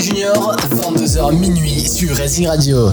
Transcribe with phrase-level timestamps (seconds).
[0.00, 2.92] Junior, 22h minuit sur Racing Radio.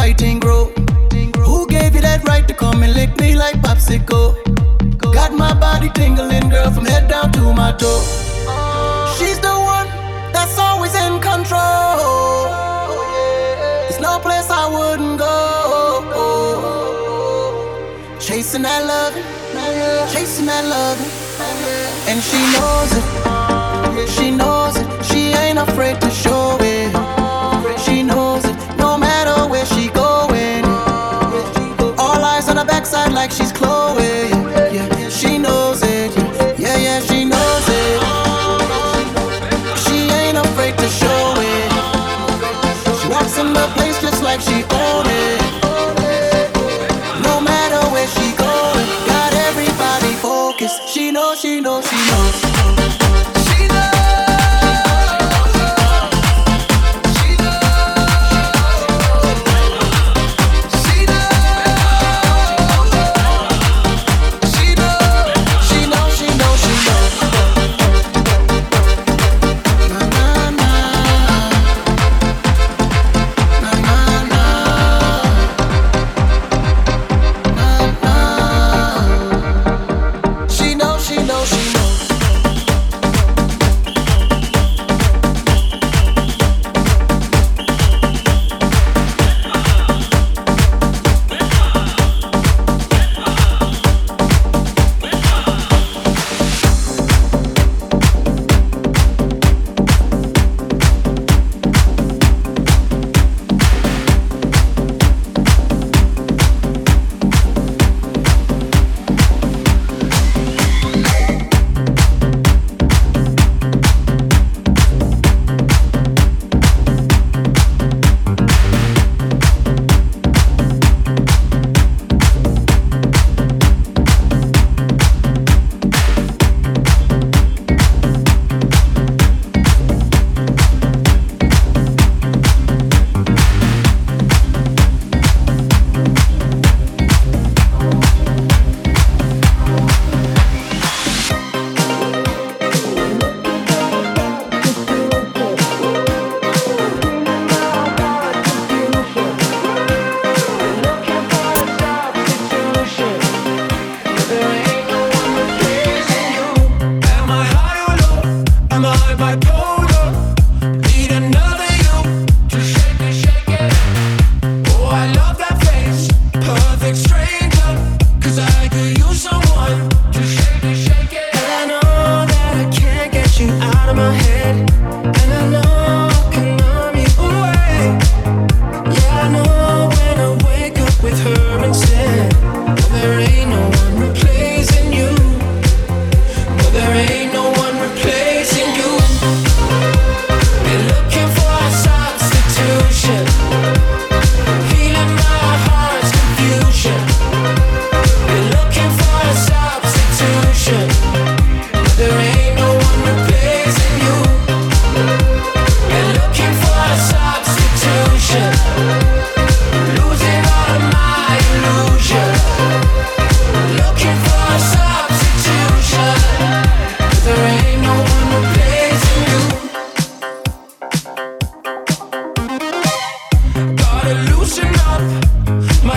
[0.00, 0.64] fighting grow?
[1.46, 4.28] Who gave you that right to come and lick me like popsicle?
[5.18, 8.02] Got my body tingling, girl, from head down to my toe.
[9.16, 9.88] She's the one
[10.34, 12.44] that's always in control.
[13.82, 15.34] There's no place I wouldn't go.
[18.26, 19.14] Chasing that love,
[20.12, 20.98] chasing that love,
[22.10, 23.06] and she knows it.
[24.16, 24.86] She knows it.
[25.08, 26.59] She ain't afraid to show.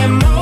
[0.04, 0.33] I'm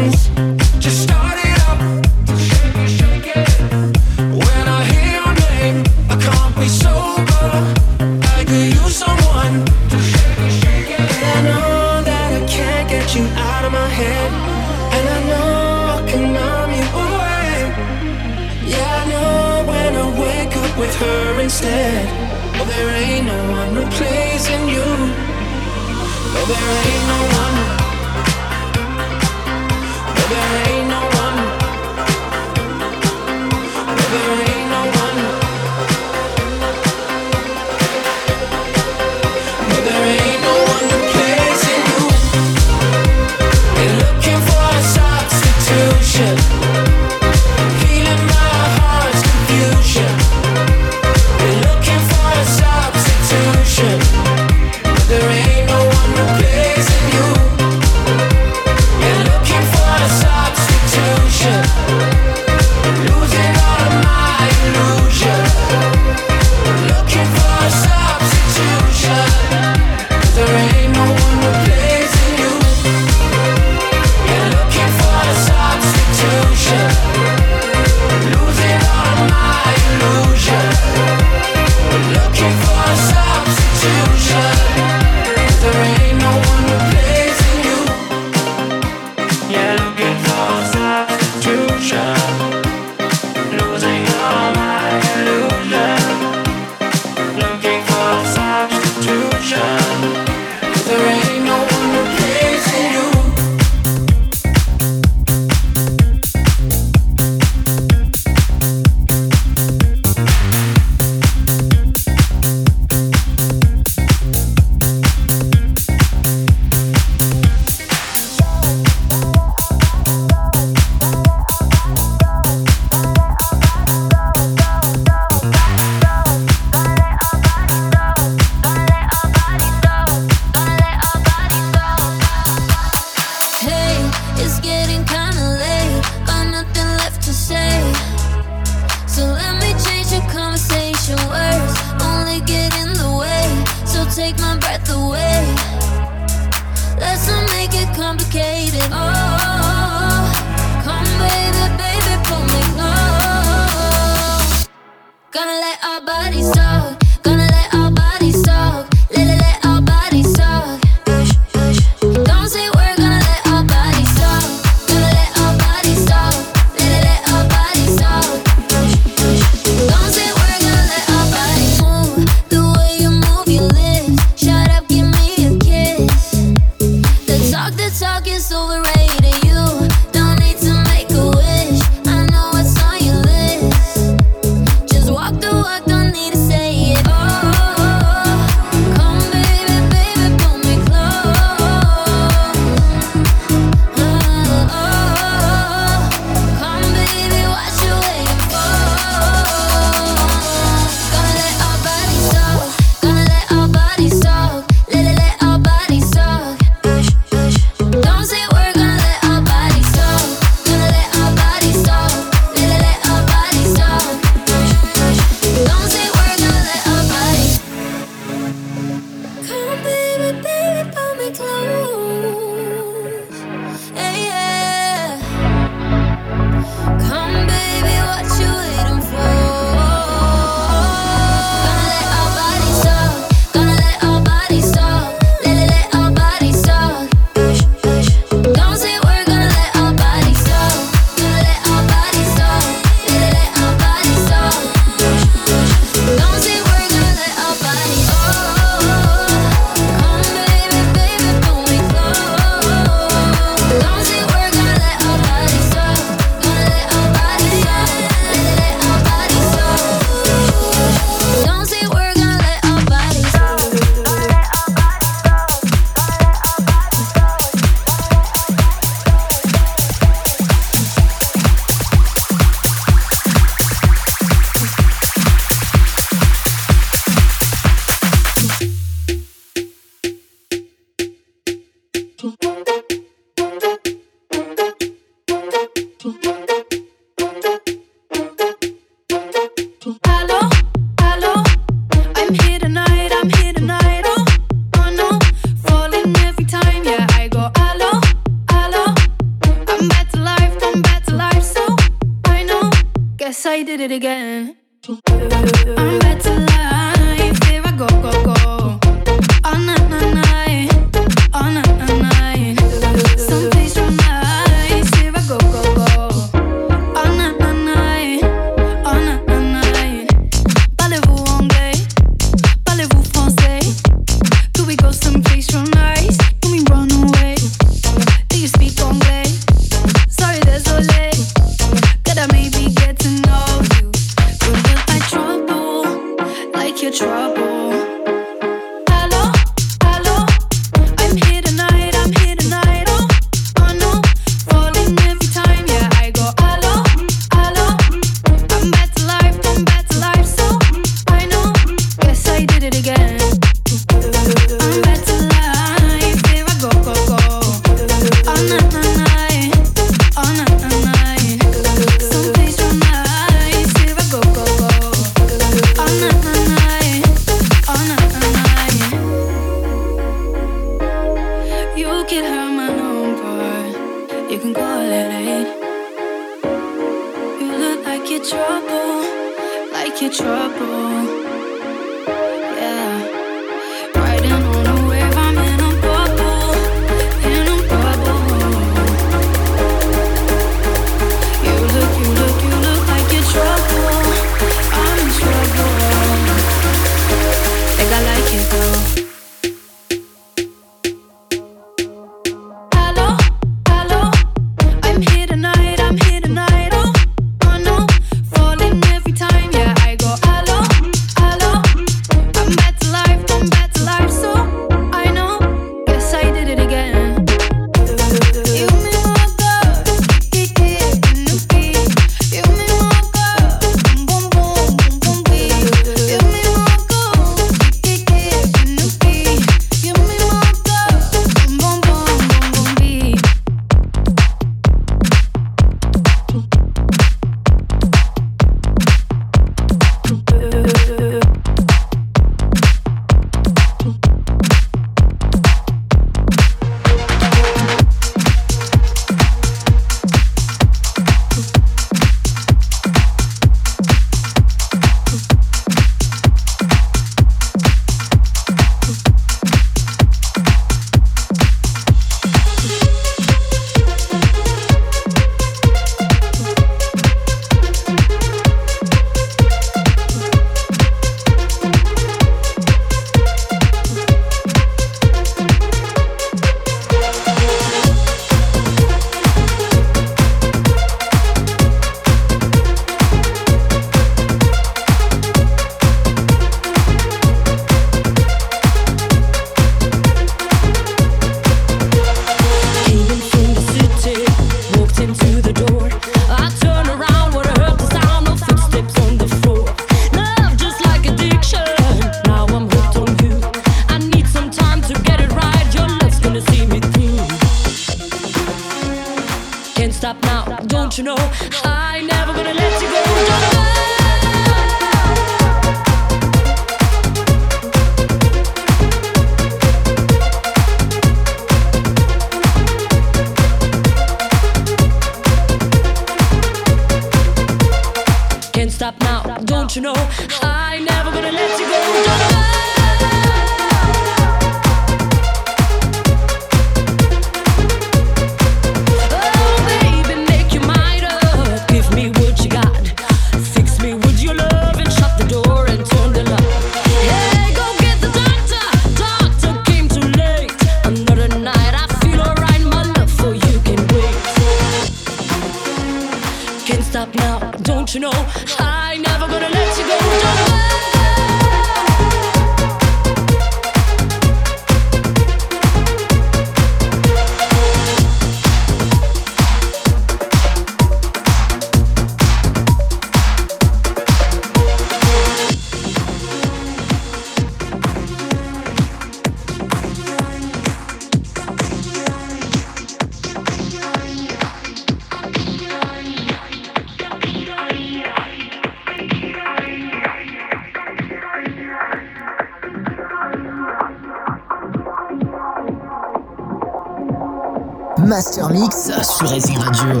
[599.02, 600.00] sur Racing Radio.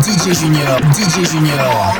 [0.00, 1.94] DJ Junior, DJ Junior,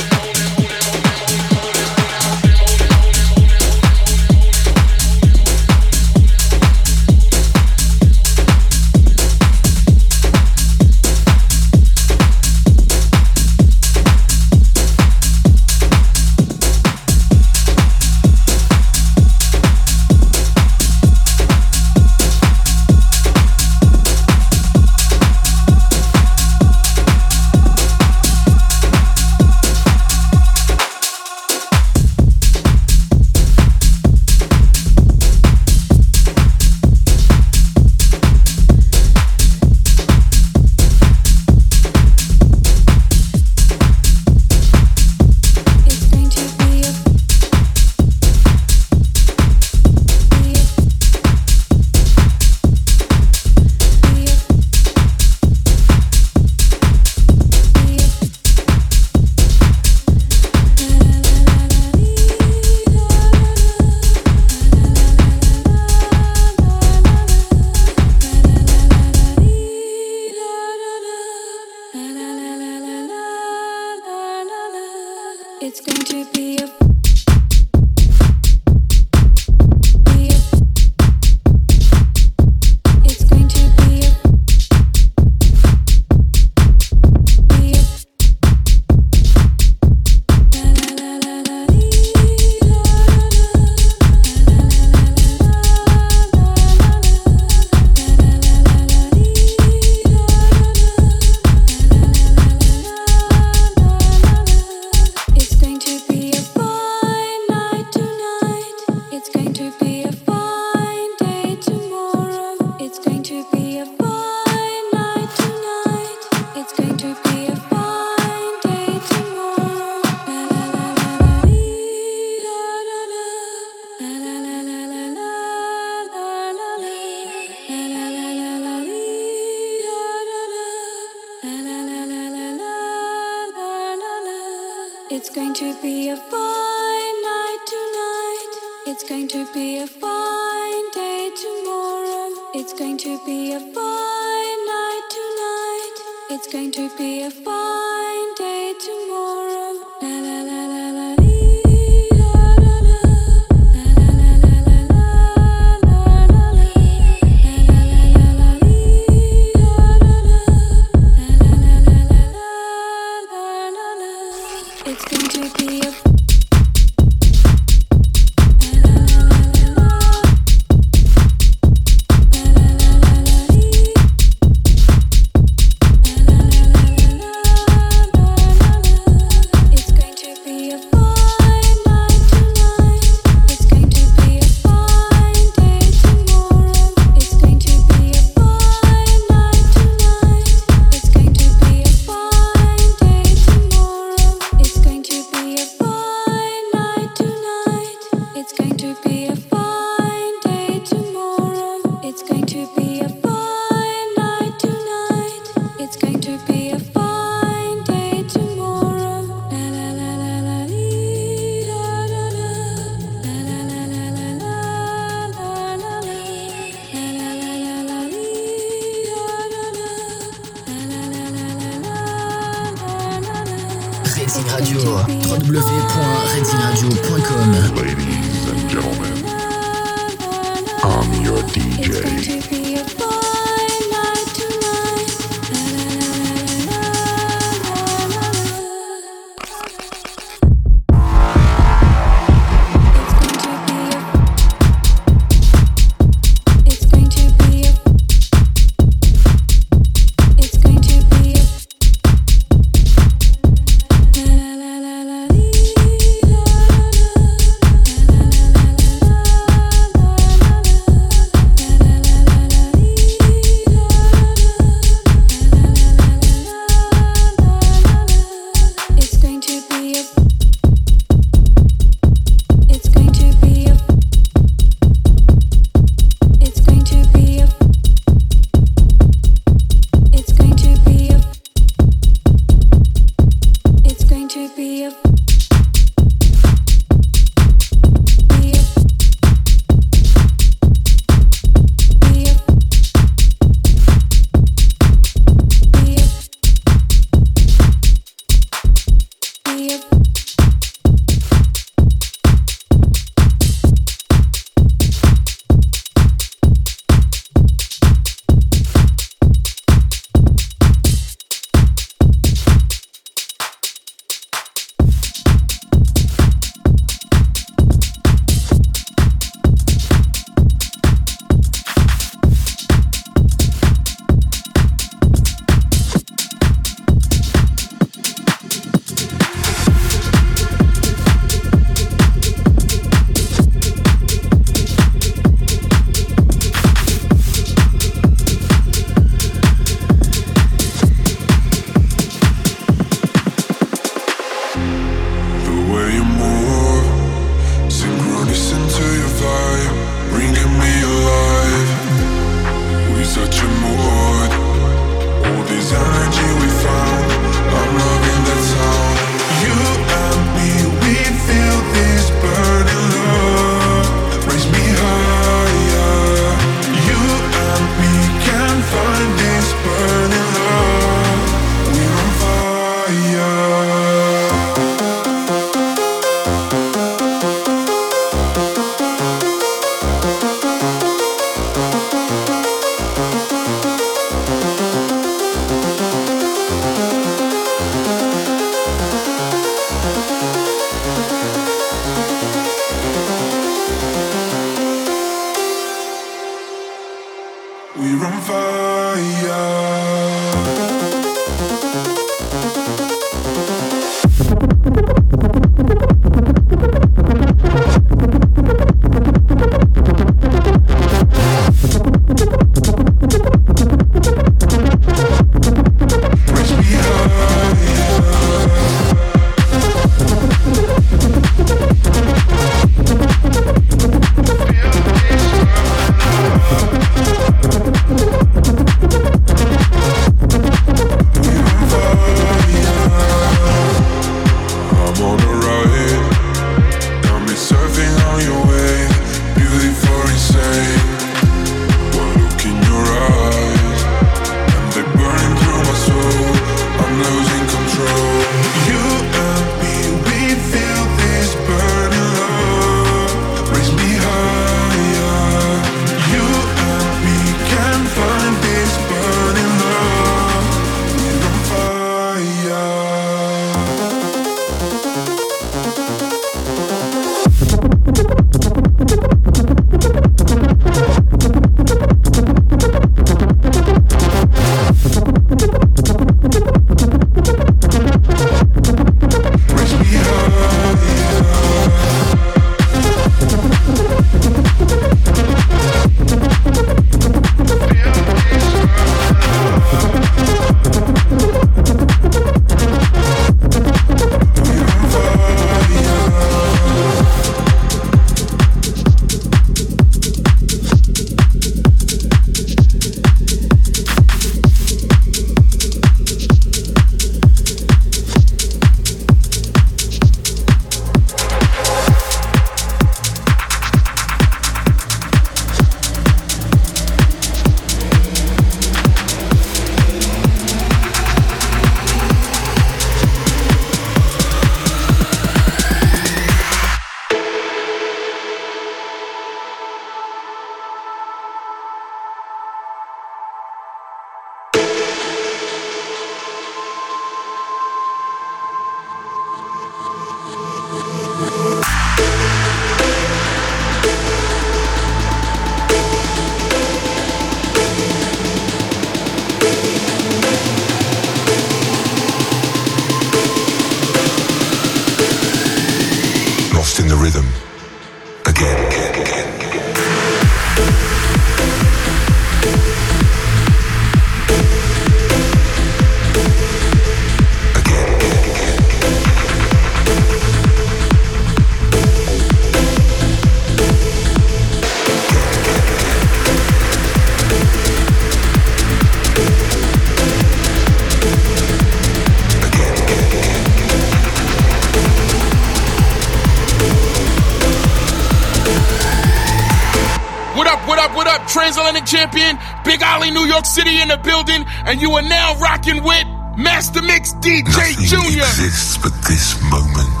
[594.68, 596.04] and you are now rocking with
[596.36, 598.28] Master Mix DJ Nothing Junior.
[598.28, 600.00] exists but this moment.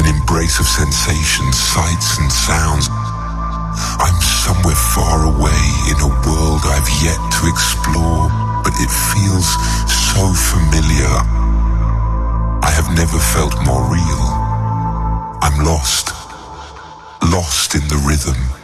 [0.00, 2.88] An embrace of sensations, sights, and sounds.
[4.00, 5.62] I'm somewhere far away
[5.92, 8.32] in a world I've yet to explore,
[8.64, 9.52] but it feels
[9.92, 11.12] so familiar.
[12.64, 14.24] I have never felt more real.
[15.44, 16.08] I'm lost,
[17.20, 18.63] lost in the rhythm.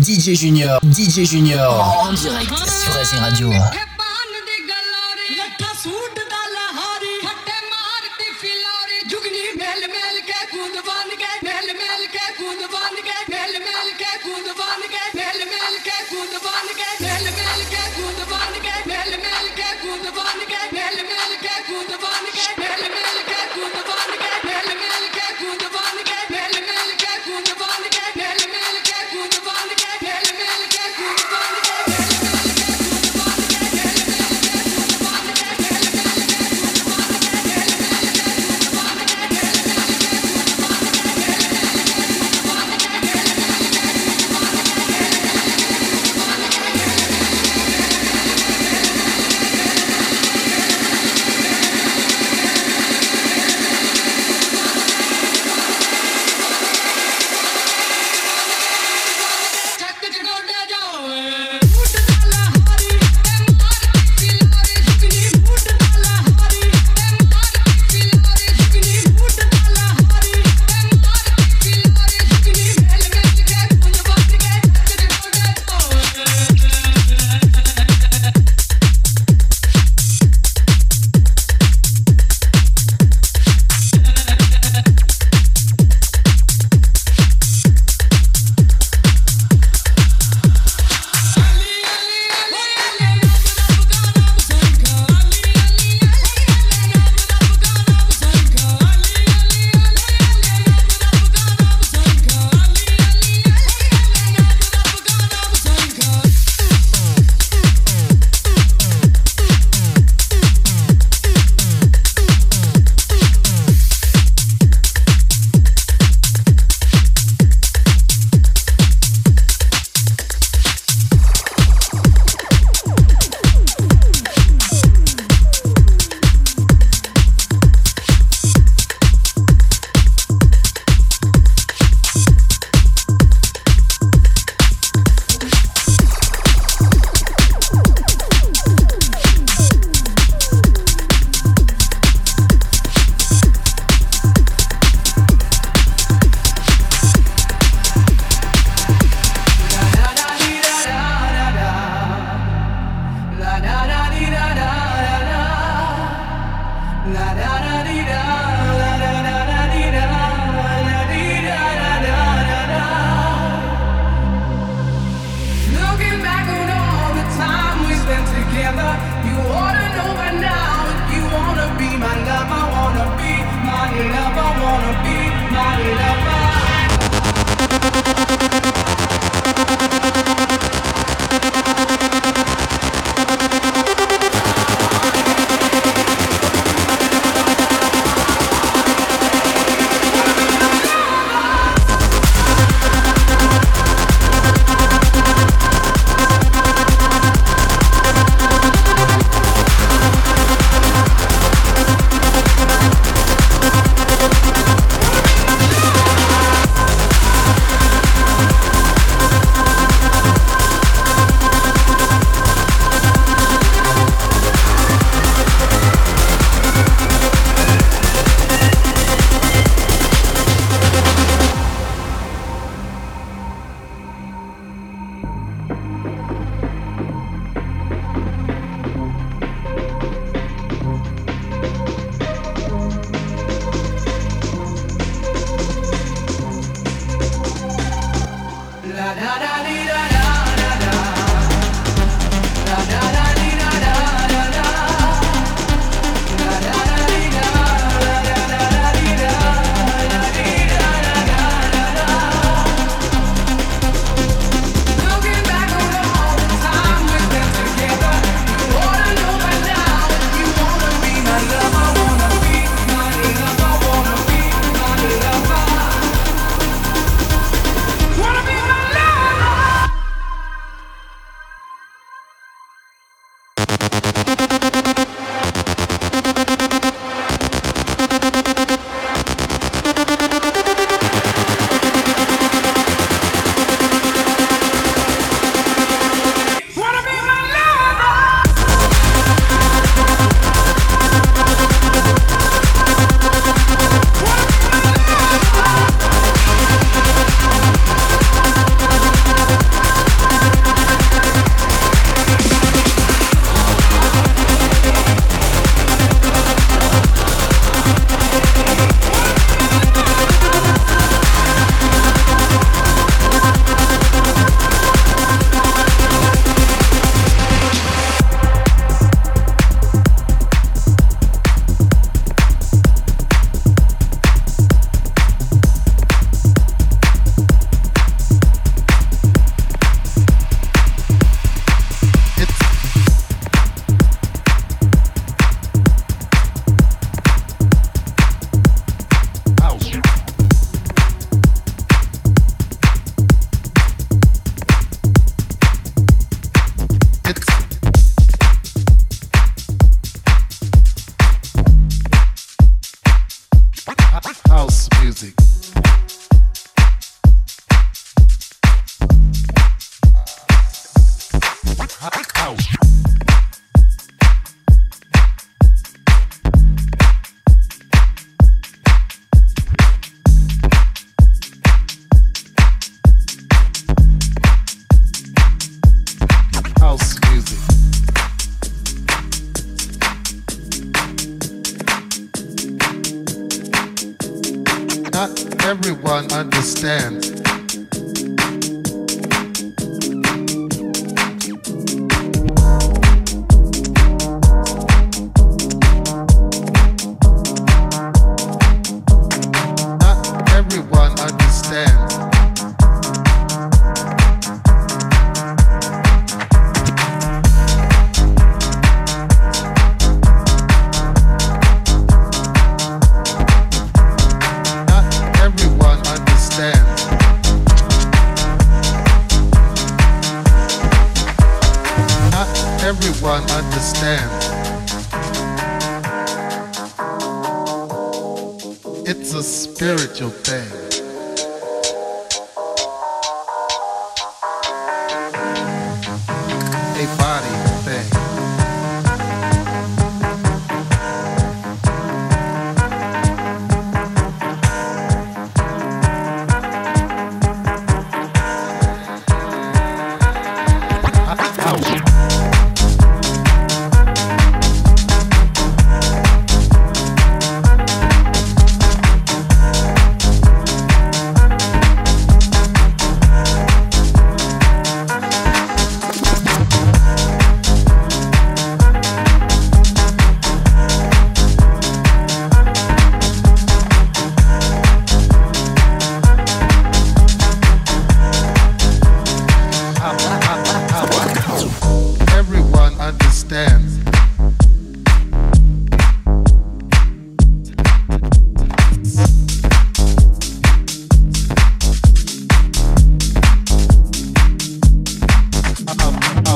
[0.00, 3.89] DJ Junior, DJ Junior, en, direct sur Racing Radio.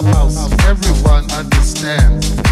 [0.07, 2.44] Everyone understands